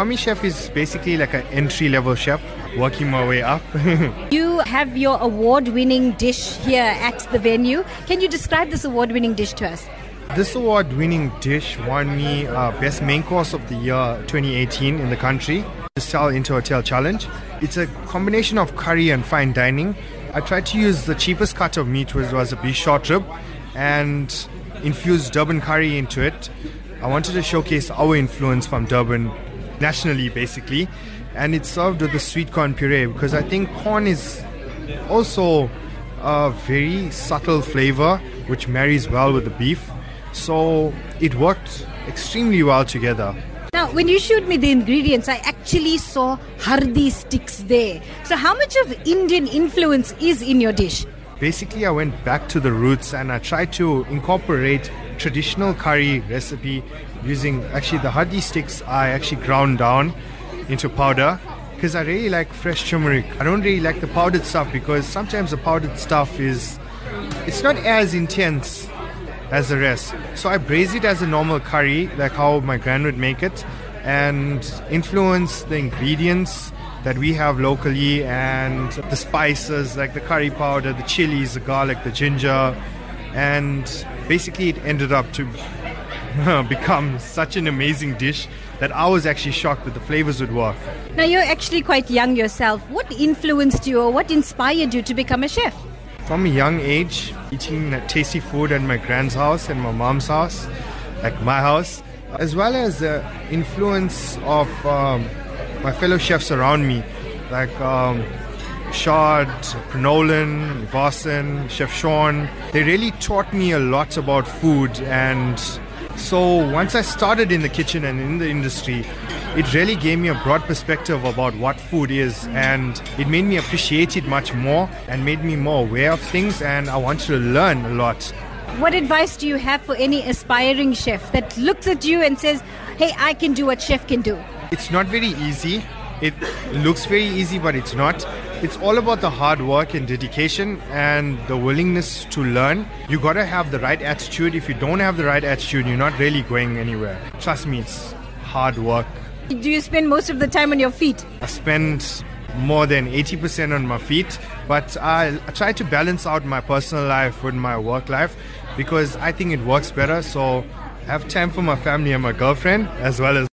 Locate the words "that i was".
88.78-89.26